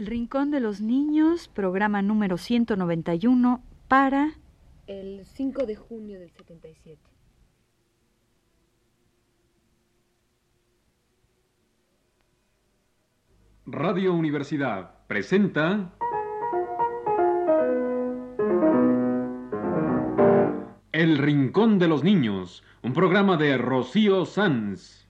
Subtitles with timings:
[0.00, 4.32] El Rincón de los Niños, programa número 191 para...
[4.86, 6.98] El 5 de junio del 77.
[13.66, 15.92] Radio Universidad presenta
[20.92, 25.09] El Rincón de los Niños, un programa de Rocío Sanz.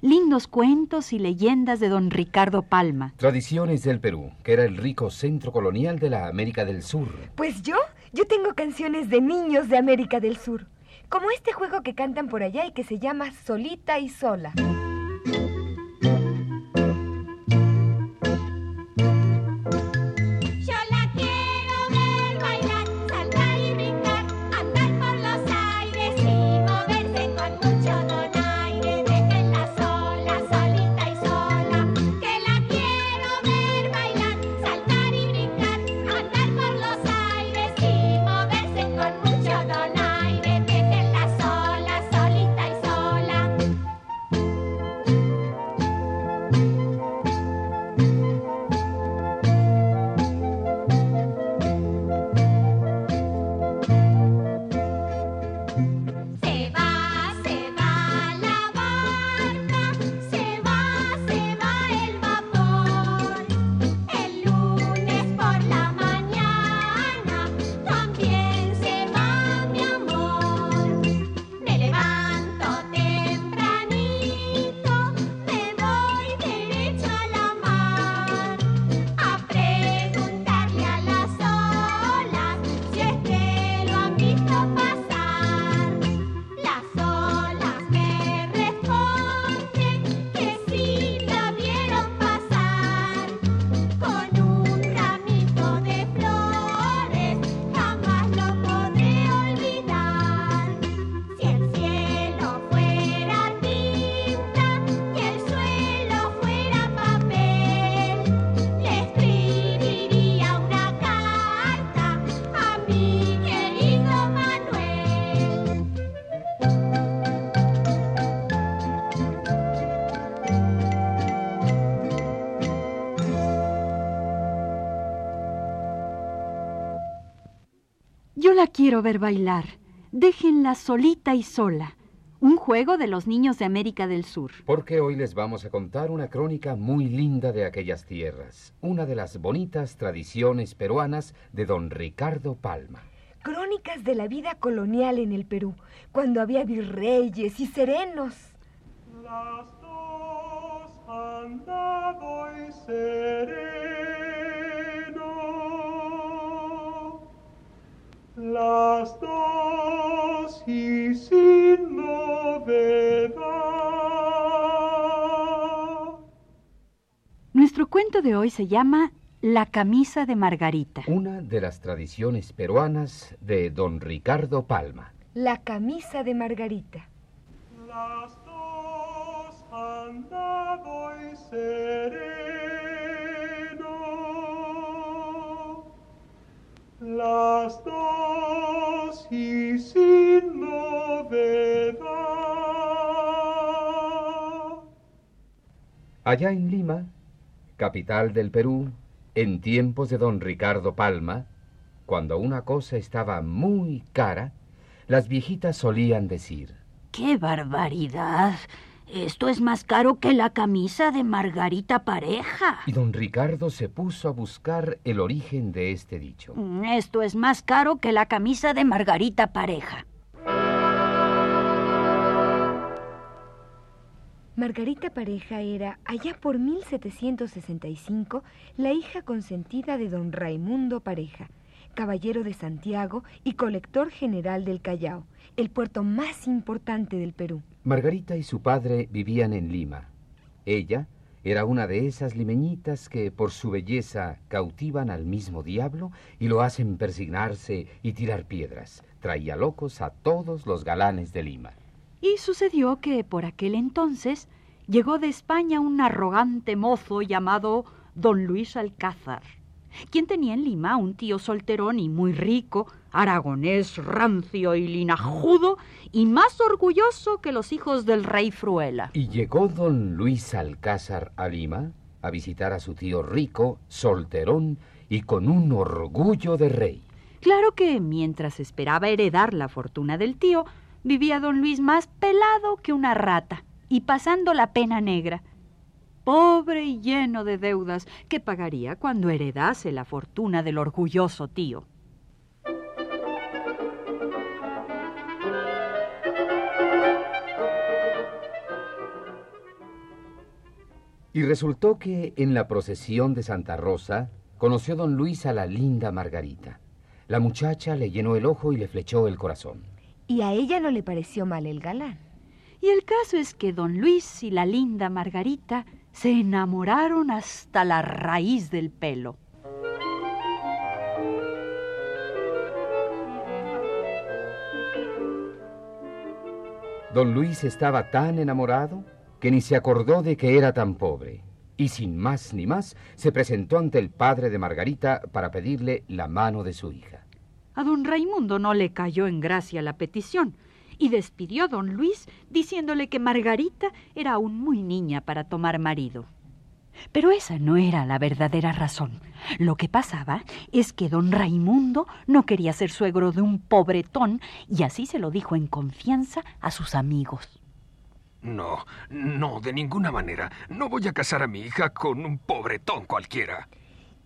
[0.00, 3.14] lindos cuentos y leyendas de don Ricardo Palma.
[3.16, 7.08] Tradiciones del Perú, que era el rico centro colonial de la América del Sur.
[7.34, 7.76] Pues yo,
[8.12, 10.66] yo tengo canciones de niños de América del Sur.
[11.08, 14.52] Como este juego que cantan por allá y que se llama Solita y Sola.
[128.56, 129.64] La quiero ver bailar.
[130.12, 131.94] Déjenla solita y sola.
[132.40, 134.50] Un juego de los niños de América del Sur.
[134.64, 139.14] Porque hoy les vamos a contar una crónica muy linda de aquellas tierras, una de
[139.14, 143.02] las bonitas tradiciones peruanas de don Ricardo Palma.
[143.42, 145.74] Crónicas de la vida colonial en el Perú,
[146.10, 148.34] cuando había virreyes y serenos.
[149.22, 154.15] Las dos han dado y sereno.
[158.36, 163.34] Las dos y sin novedad.
[167.54, 171.00] Nuestro cuento de hoy se llama La camisa de Margarita.
[171.06, 175.14] Una de las tradiciones peruanas de don Ricardo Palma.
[175.32, 177.08] La camisa de Margarita.
[177.86, 182.45] Las dos han dado y sereno.
[187.00, 192.06] Las dos y sin novedad.
[196.24, 197.04] Allá en Lima,
[197.76, 198.92] capital del Perú,
[199.34, 201.44] en tiempos de don Ricardo Palma,
[202.06, 204.52] cuando una cosa estaba muy cara,
[205.06, 206.76] las viejitas solían decir,
[207.12, 208.54] ¡Qué barbaridad!
[209.12, 212.80] Esto es más caro que la camisa de Margarita Pareja.
[212.86, 216.54] y don Ricardo se puso a buscar el origen de este dicho.
[216.56, 220.06] Mm, Esto es más caro que la camisa de Margarita Pareja.
[224.56, 228.42] Margarita Pareja era, allá por 1765,
[228.78, 231.48] la hija consentida de don Raimundo Pareja,
[231.96, 235.26] caballero de Santiago y colector general del Callao,
[235.56, 237.62] el puerto más importante del Perú.
[237.82, 240.10] Margarita y su padre vivían en Lima.
[240.66, 241.08] Ella
[241.42, 246.60] era una de esas limeñitas que por su belleza cautivan al mismo diablo y lo
[246.60, 249.02] hacen persignarse y tirar piedras.
[249.20, 251.72] Traía locos a todos los galanes de Lima.
[252.20, 254.48] Y sucedió que por aquel entonces
[254.86, 259.42] llegó de España un arrogante mozo llamado don Luis Alcázar,
[260.10, 265.78] quien tenía en Lima un tío solterón y muy rico, aragonés, rancio y linajudo,
[266.12, 269.10] y más orgulloso que los hijos del rey Fruela.
[269.12, 274.78] Y llegó don Luis Alcázar a Lima a visitar a su tío rico, solterón
[275.08, 277.02] y con un orgullo de rey.
[277.40, 280.64] Claro que mientras esperaba heredar la fortuna del tío,
[281.04, 285.42] vivía don Luis más pelado que una rata y pasando la pena negra.
[286.26, 291.84] Pobre y lleno de deudas que pagaría cuando heredase la fortuna del orgulloso tío.
[301.32, 304.28] Y resultó que en la procesión de Santa Rosa
[304.58, 306.80] conoció don Luis a la linda Margarita.
[307.28, 309.84] La muchacha le llenó el ojo y le flechó el corazón.
[310.26, 312.18] Y a ella no le pareció mal el galán.
[312.80, 315.86] Y el caso es que don Luis y la linda Margarita
[316.16, 319.36] se enamoraron hasta la raíz del pelo.
[327.12, 329.04] Don Luis estaba tan enamorado
[329.40, 331.44] que ni se acordó de que era tan pobre.
[331.76, 336.28] Y sin más ni más, se presentó ante el padre de Margarita para pedirle la
[336.28, 337.26] mano de su hija.
[337.74, 340.56] A don Raimundo no le cayó en gracia la petición
[340.98, 346.26] y despidió a don Luis diciéndole que Margarita era aún muy niña para tomar marido.
[347.12, 349.20] Pero esa no era la verdadera razón.
[349.58, 354.82] Lo que pasaba es que don Raimundo no quería ser suegro de un pobretón y
[354.82, 357.60] así se lo dijo en confianza a sus amigos.
[358.42, 360.52] No, no, de ninguna manera.
[360.68, 363.68] No voy a casar a mi hija con un pobretón cualquiera.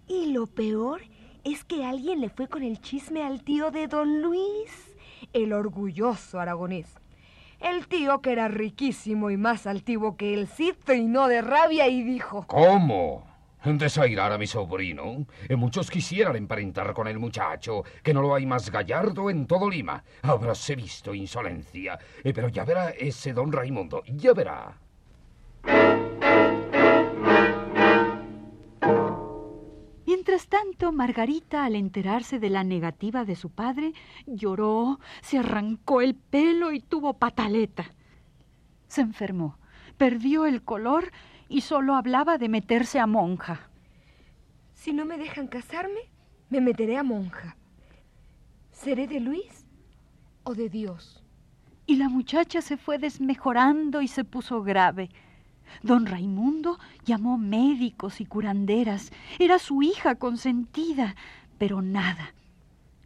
[0.07, 1.03] Y lo peor
[1.45, 4.90] es que alguien le fue con el chisme al tío de don Luis,
[5.33, 6.95] el orgulloso aragonés.
[7.61, 12.03] El tío, que era riquísimo y más altivo que el Cid, trinó de rabia y
[12.03, 12.47] dijo...
[12.47, 13.29] ¿Cómo?
[13.63, 15.27] ¿Desairar a mi sobrino?
[15.47, 19.69] Eh, Muchos quisieran emparentar con el muchacho, que no lo hay más gallardo en todo
[19.69, 20.03] Lima.
[20.23, 21.99] Habráse visto insolencia.
[22.25, 24.79] Eh, Pero ya verá ese don Raimundo, ya verá.
[30.21, 33.95] Mientras tanto, Margarita, al enterarse de la negativa de su padre,
[34.27, 37.87] lloró, se arrancó el pelo y tuvo pataleta.
[38.87, 39.57] Se enfermó,
[39.97, 41.11] perdió el color
[41.49, 43.71] y solo hablaba de meterse a monja.
[44.75, 46.11] Si no me dejan casarme,
[46.51, 47.57] me meteré a monja.
[48.73, 49.65] ¿Seré de Luis
[50.45, 51.25] o de Dios?
[51.87, 55.09] Y la muchacha se fue desmejorando y se puso grave.
[55.83, 59.13] Don Raimundo llamó médicos y curanderas.
[59.39, 61.17] Era su hija consentida,
[61.59, 62.35] pero nada.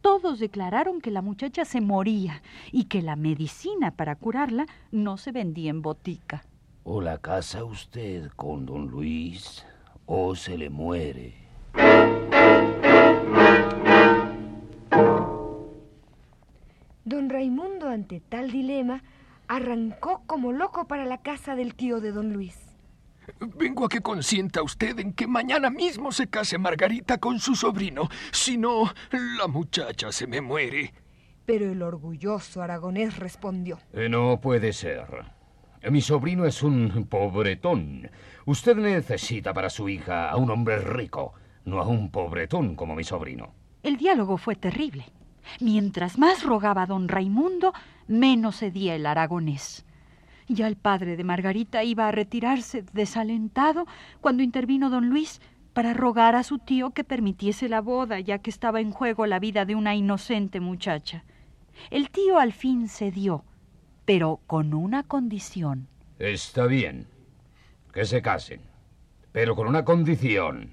[0.01, 5.31] Todos declararon que la muchacha se moría y que la medicina para curarla no se
[5.31, 6.45] vendía en botica.
[6.83, 9.65] O la casa usted con don Luis
[10.05, 11.33] o se le muere.
[17.03, 19.03] Don Raimundo, ante tal dilema,
[19.47, 22.57] arrancó como loco para la casa del tío de don Luis.
[23.39, 28.07] Vengo a que consienta usted en que mañana mismo se case Margarita con su sobrino.
[28.31, 28.85] Si no,
[29.39, 30.93] la muchacha se me muere.
[31.45, 33.79] Pero el orgulloso aragonés respondió.
[33.93, 35.05] Eh, No puede ser.
[35.89, 38.09] Mi sobrino es un pobretón.
[38.45, 41.33] Usted necesita para su hija a un hombre rico,
[41.63, 43.53] no a un pobretón como mi sobrino.
[43.83, 45.05] El diálogo fue terrible.
[45.59, 47.73] Mientras más rogaba don Raimundo,
[48.07, 49.85] menos cedía el aragonés.
[50.47, 53.85] Ya el padre de Margarita iba a retirarse desalentado
[54.21, 55.41] cuando intervino don Luis
[55.73, 59.39] para rogar a su tío que permitiese la boda, ya que estaba en juego la
[59.39, 61.25] vida de una inocente muchacha.
[61.89, 63.43] El tío al fin cedió,
[64.05, 65.87] pero con una condición.
[66.19, 67.07] Está bien.
[67.91, 68.61] Que se casen.
[69.31, 70.69] Pero con una condición.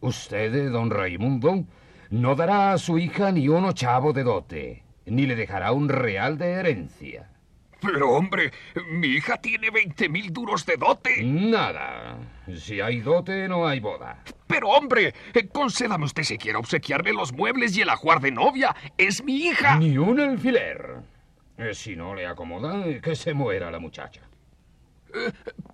[0.00, 1.64] Usted, don Raimundo,
[2.10, 6.38] no dará a su hija ni un ochavo de dote, ni le dejará un real
[6.38, 7.30] de herencia.
[7.80, 8.52] Pero hombre,
[8.90, 11.22] mi hija tiene veinte mil duros de dote.
[11.22, 12.16] Nada.
[12.56, 14.22] Si hay dote, no hay boda.
[14.46, 15.14] Pero hombre,
[15.52, 18.74] concédame usted si quiere obsequiarme los muebles y el ajuar de novia.
[18.96, 19.78] Es mi hija.
[19.78, 20.96] Ni un alfiler.
[21.58, 24.22] Eh, Si no le acomoda, que se muera la muchacha.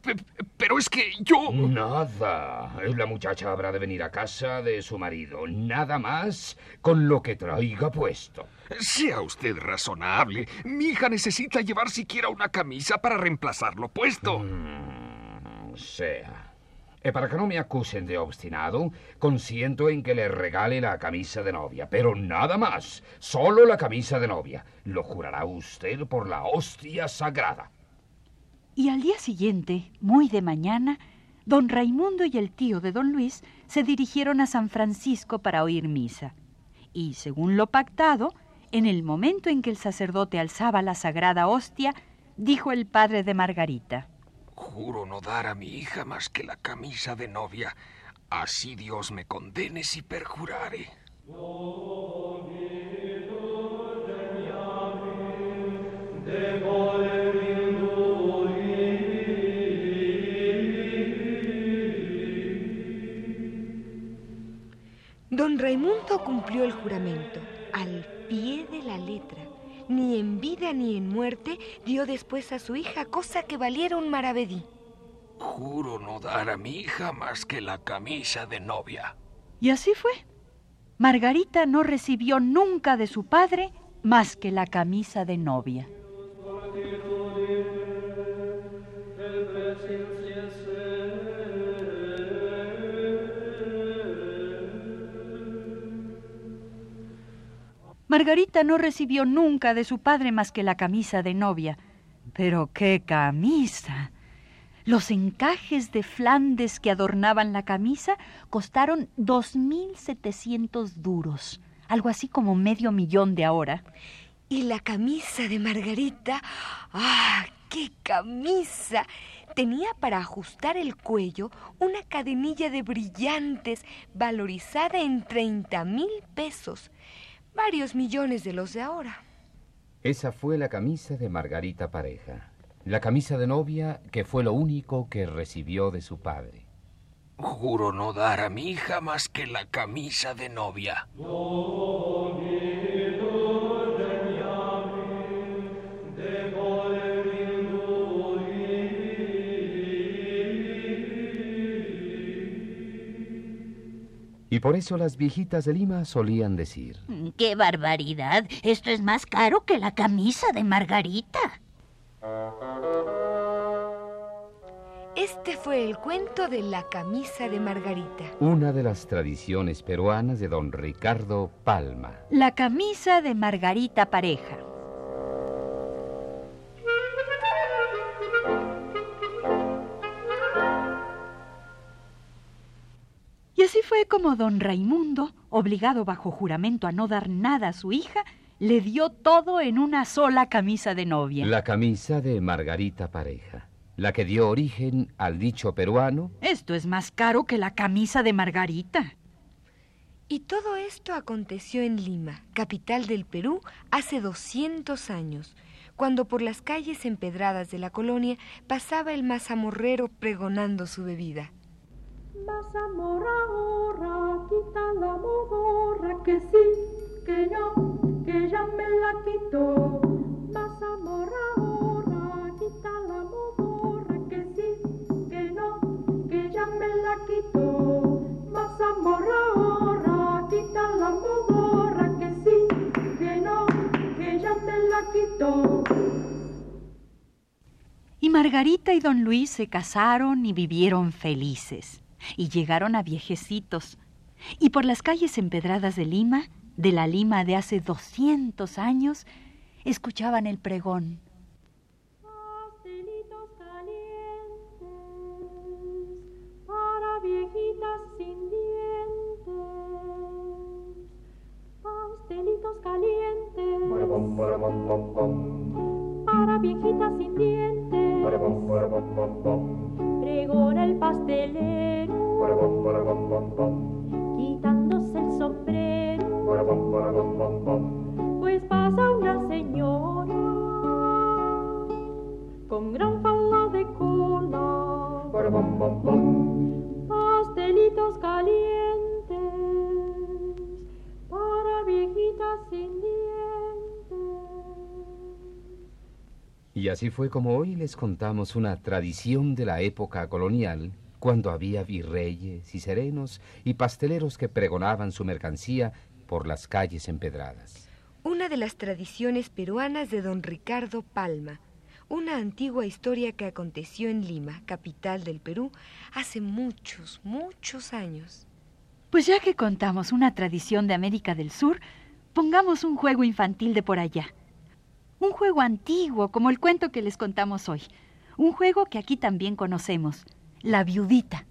[0.02, 0.16] Pe-
[0.56, 1.50] pero es que yo...
[1.52, 2.72] Nada.
[2.96, 5.46] La muchacha habrá de venir a casa de su marido.
[5.48, 8.46] Nada más con lo que traiga puesto.
[8.78, 10.46] Sea usted razonable.
[10.64, 14.38] Mi hija necesita llevar siquiera una camisa para reemplazar lo puesto.
[14.38, 16.48] Mm, sea.
[17.04, 21.42] Eh, para que no me acusen de obstinado, consiento en que le regale la camisa
[21.42, 23.02] de novia, pero nada más.
[23.18, 24.64] Solo la camisa de novia.
[24.84, 27.72] Lo jurará usted por la hostia sagrada.
[28.74, 30.98] Y al día siguiente, muy de mañana,
[31.44, 35.88] don Raimundo y el tío de don Luis se dirigieron a San Francisco para oír
[35.88, 36.34] misa.
[36.94, 38.32] Y, según lo pactado,
[38.70, 41.94] en el momento en que el sacerdote alzaba la sagrada hostia,
[42.38, 44.08] dijo el padre de Margarita.
[44.54, 47.76] Juro no dar a mi hija más que la camisa de novia.
[48.30, 50.88] Así Dios me condene si perjurare.
[65.32, 67.40] Don Raimundo cumplió el juramento
[67.72, 69.38] al pie de la letra.
[69.88, 74.10] Ni en vida ni en muerte dio después a su hija cosa que valiera un
[74.10, 74.62] maravedí.
[75.38, 79.16] Juro no dar a mi hija más que la camisa de novia.
[79.58, 80.12] Y así fue.
[80.98, 83.72] Margarita no recibió nunca de su padre
[84.02, 85.88] más que la camisa de novia.
[98.12, 101.78] Margarita no recibió nunca de su padre más que la camisa de novia.
[102.34, 104.10] Pero qué camisa.
[104.84, 108.18] Los encajes de Flandes que adornaban la camisa
[108.50, 113.82] costaron 2.700 duros, algo así como medio millón de ahora.
[114.50, 116.42] Y la camisa de Margarita,
[116.92, 119.06] ¡ah, qué camisa!
[119.56, 126.90] Tenía para ajustar el cuello una cadenilla de brillantes valorizada en 30 mil pesos,
[127.54, 129.24] varios millones de los de ahora.
[130.02, 132.50] Esa fue la camisa de Margarita Pareja.
[132.84, 136.66] La camisa de novia que fue lo único que recibió de su padre.
[137.38, 141.08] Juro no dar a mi hija más que la camisa de novia.
[154.52, 156.98] Y por eso las viejitas de Lima solían decir,
[157.38, 158.44] ¡Qué barbaridad!
[158.62, 161.38] Esto es más caro que la camisa de Margarita.
[165.16, 168.24] Este fue el cuento de la camisa de Margarita.
[168.40, 172.12] una de las tradiciones peruanas de don Ricardo Palma.
[172.28, 174.58] La camisa de Margarita Pareja.
[184.02, 188.24] Fue como don Raimundo, obligado bajo juramento a no dar nada a su hija,
[188.58, 191.46] le dio todo en una sola camisa de novia.
[191.46, 197.12] La camisa de Margarita Pareja, la que dio origen al dicho peruano, Esto es más
[197.12, 199.14] caro que la camisa de Margarita.
[200.26, 203.60] Y todo esto aconteció en Lima, capital del Perú,
[203.92, 205.54] hace 200 años,
[205.94, 211.52] cuando por las calles empedradas de la colonia pasaba el mazamorrero pregonando su bebida.
[212.46, 216.64] Mazamorra, ahorra, quita la modorra, que sí,
[217.24, 220.00] que no, que ya me la quitó.
[220.52, 225.80] Mazamorra, ahorra, quita la modorra, que sí, que no,
[226.28, 228.22] que ya me la quitó.
[228.50, 232.56] Mazamorra, ahorra, quita la modorra, que sí,
[233.18, 233.66] que no,
[234.16, 235.84] que ya me la quitó.
[238.20, 242.01] Y Margarita y don Luis se casaron y vivieron felices.
[242.36, 243.98] Y llegaron a viejecitos.
[244.58, 246.44] Y por las calles empedradas de Lima,
[246.76, 249.26] de la Lima de hace 200 años,
[249.84, 251.20] escuchaban el pregón.
[252.22, 254.88] Pastelitos calientes
[256.66, 259.52] para viejitas sin dientes.
[261.82, 263.32] Pastelitos calientes
[266.26, 268.26] para viejitas sin dientes.
[270.22, 271.91] Pregona el pastelero
[274.36, 276.26] quitándose el sombrero.
[278.40, 280.34] Pues pasa una señora
[282.68, 285.22] con gran falda de cola.
[287.08, 289.38] Pastelitos calientes
[291.28, 293.12] para viejitas sin dientes.
[296.74, 301.84] Y así fue como hoy les contamos una tradición de la época colonial, cuando había
[301.84, 305.92] virreyes y serenos y pasteleros que pregonaban su mercancía
[306.26, 307.88] por las calles empedradas.
[308.24, 311.60] Una de las tradiciones peruanas de don Ricardo Palma,
[312.08, 315.70] una antigua historia que aconteció en Lima, capital del Perú,
[316.12, 318.48] hace muchos, muchos años.
[319.10, 321.78] Pues ya que contamos una tradición de América del Sur,
[322.32, 324.26] pongamos un juego infantil de por allá.
[325.20, 327.82] Un juego antiguo, como el cuento que les contamos hoy.
[328.36, 330.24] Un juego que aquí también conocemos,
[330.62, 331.44] la viudita.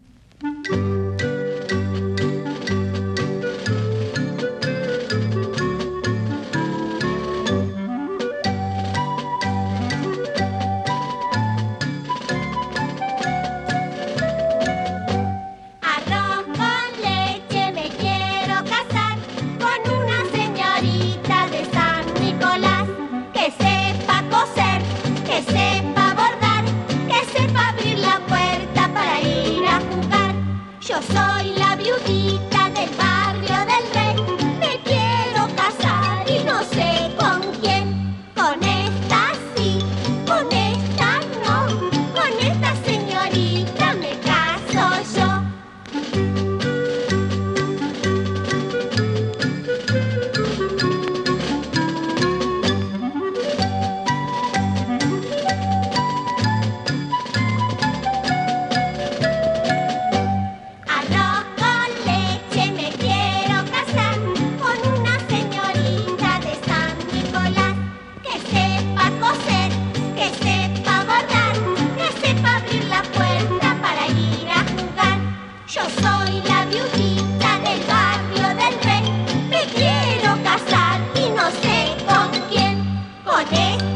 [83.52, 83.91] Con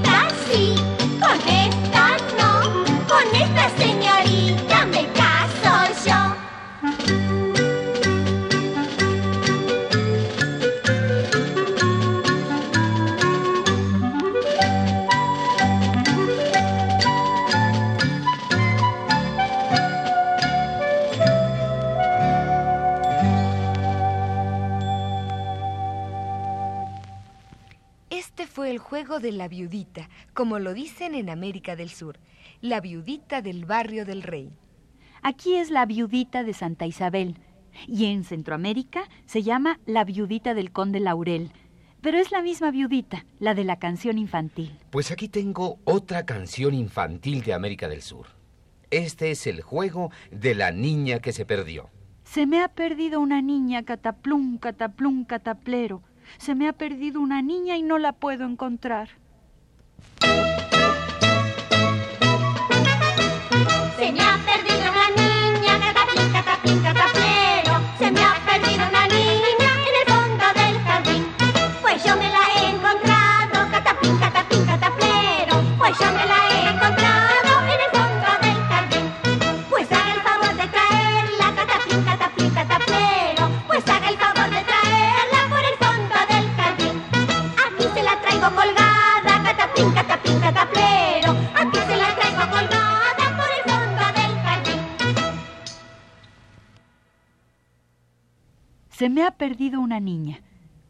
[29.45, 32.17] la viudita, como lo dicen en América del Sur,
[32.61, 34.49] la viudita del barrio del rey.
[35.21, 37.37] Aquí es la viudita de Santa Isabel
[37.87, 41.51] y en Centroamérica se llama la viudita del conde Laurel.
[42.01, 44.79] Pero es la misma viudita, la de la canción infantil.
[44.89, 48.25] Pues aquí tengo otra canción infantil de América del Sur.
[48.89, 51.91] Este es el juego de la niña que se perdió.
[52.23, 56.01] Se me ha perdido una niña, cataplum, cataplum, cataplero.
[56.39, 59.09] Se me ha perdido una niña y no la puedo encontrar.
[72.05, 75.63] Yo me la he encontrado, catapín, catapín, cataplero.
[75.77, 77.14] Pues yo me la he encontrado
[98.97, 100.39] Se me ha perdido una niña.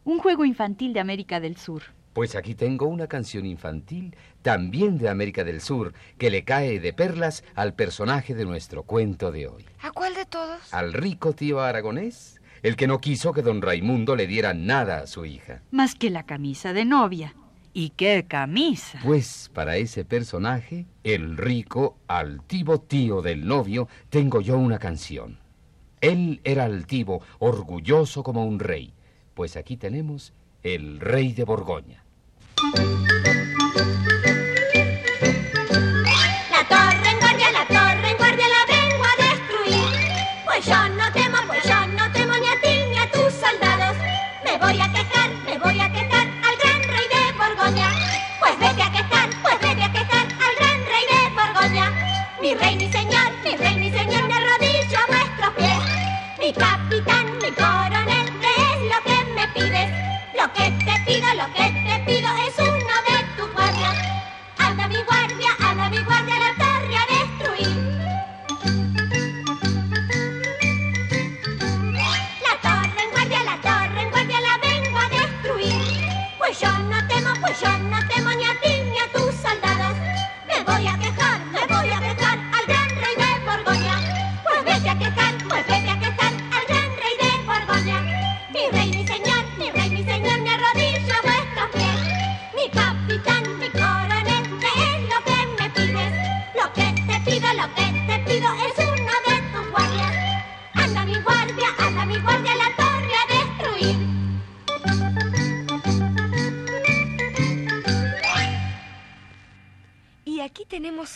[0.04, 1.82] Un juego infantil de América del Sur.
[2.13, 6.94] Pues aquí tengo una canción infantil, también de América del Sur, que le cae de
[6.94, 9.65] perlas al personaje de nuestro cuento de hoy.
[9.82, 10.72] ¿A cuál de todos?
[10.72, 15.08] Al rico tío aragonés, el que no quiso que don Raimundo le diera nada a
[15.08, 15.63] su hija.
[15.72, 17.34] Más que la camisa de novia.
[17.74, 19.00] ¿Y qué camisa?
[19.04, 25.44] Pues para ese personaje, el rico, altivo tío del novio, tengo yo una canción.
[26.06, 28.94] Él era altivo, orgulloso como un rey.
[29.34, 32.04] Pues aquí tenemos el rey de Borgoña.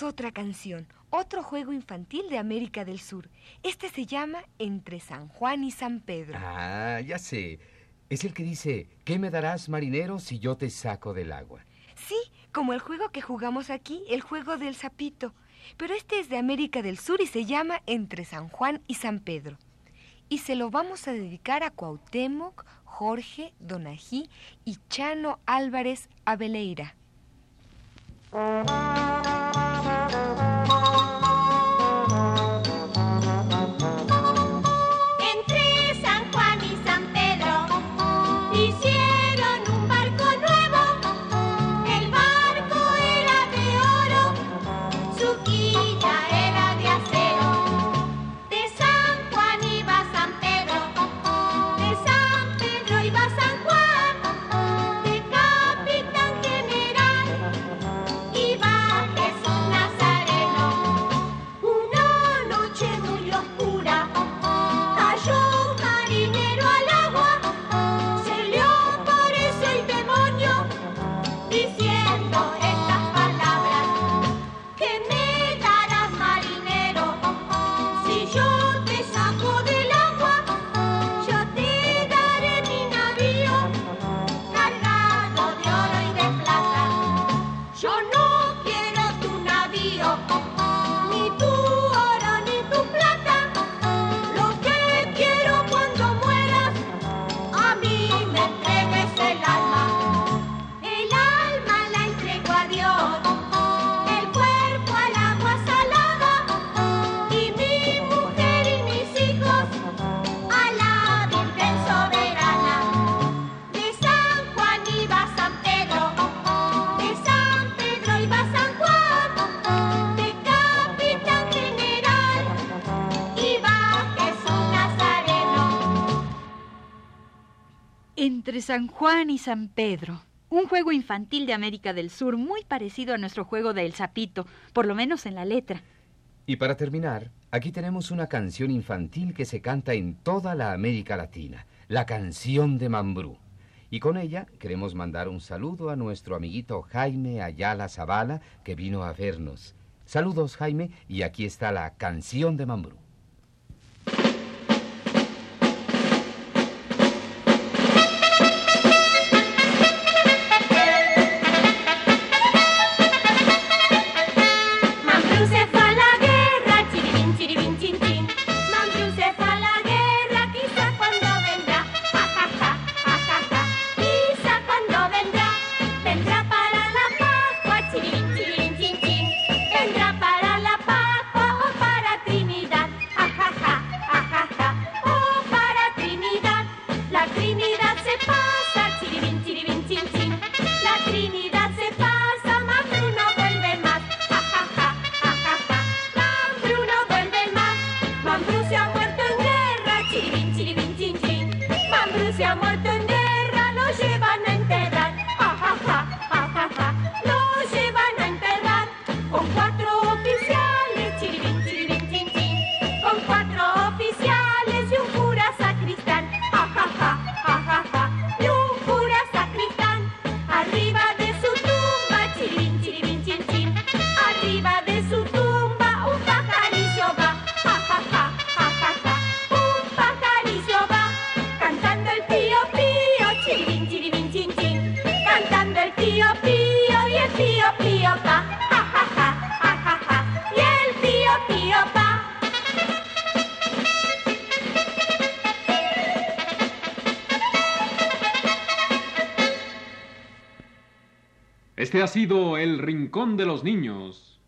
[0.09, 3.29] otra canción, otro juego infantil de América del Sur.
[3.61, 6.37] Este se llama Entre San Juan y San Pedro.
[6.37, 7.59] Ah, ya sé.
[8.09, 11.63] Es el que dice, ¿qué me darás, marinero, si yo te saco del agua?
[11.95, 12.17] Sí,
[12.51, 15.33] como el juego que jugamos aquí, el juego del sapito.
[15.77, 19.19] Pero este es de América del Sur y se llama Entre San Juan y San
[19.19, 19.57] Pedro.
[20.27, 24.27] Y se lo vamos a dedicar a Cuauhtémoc, Jorge, Donají
[24.65, 26.95] y Chano Álvarez Aveleira.
[128.49, 130.23] entre San Juan y San Pedro.
[130.49, 134.47] Un juego infantil de América del Sur muy parecido a nuestro juego del de sapito,
[134.73, 135.83] por lo menos en la letra.
[136.47, 141.15] Y para terminar, aquí tenemos una canción infantil que se canta en toda la América
[141.15, 143.37] Latina, la canción de Mambrú.
[143.91, 149.03] Y con ella queremos mandar un saludo a nuestro amiguito Jaime Ayala Zavala, que vino
[149.03, 149.75] a vernos.
[150.05, 152.97] Saludos Jaime, y aquí está la canción de Mambrú.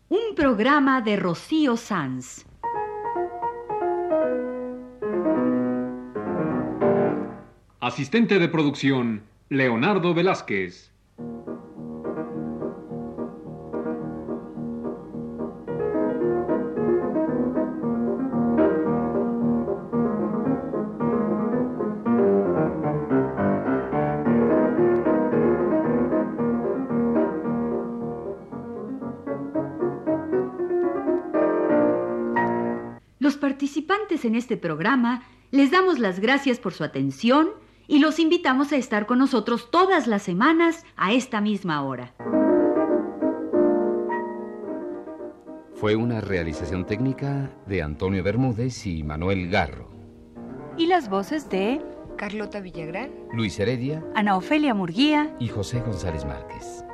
[0.08, 2.46] Un programa de Rocío Sanz.
[7.80, 10.91] Asistente de producción, Leonardo Velázquez.
[34.12, 37.48] en este programa, les damos las gracias por su atención
[37.88, 42.14] y los invitamos a estar con nosotros todas las semanas a esta misma hora.
[45.74, 49.90] Fue una realización técnica de Antonio Bermúdez y Manuel Garro.
[50.76, 51.80] Y las voces de
[52.16, 56.84] Carlota Villagrán, Luis Heredia, Ana Ofelia Murguía y José González Márquez.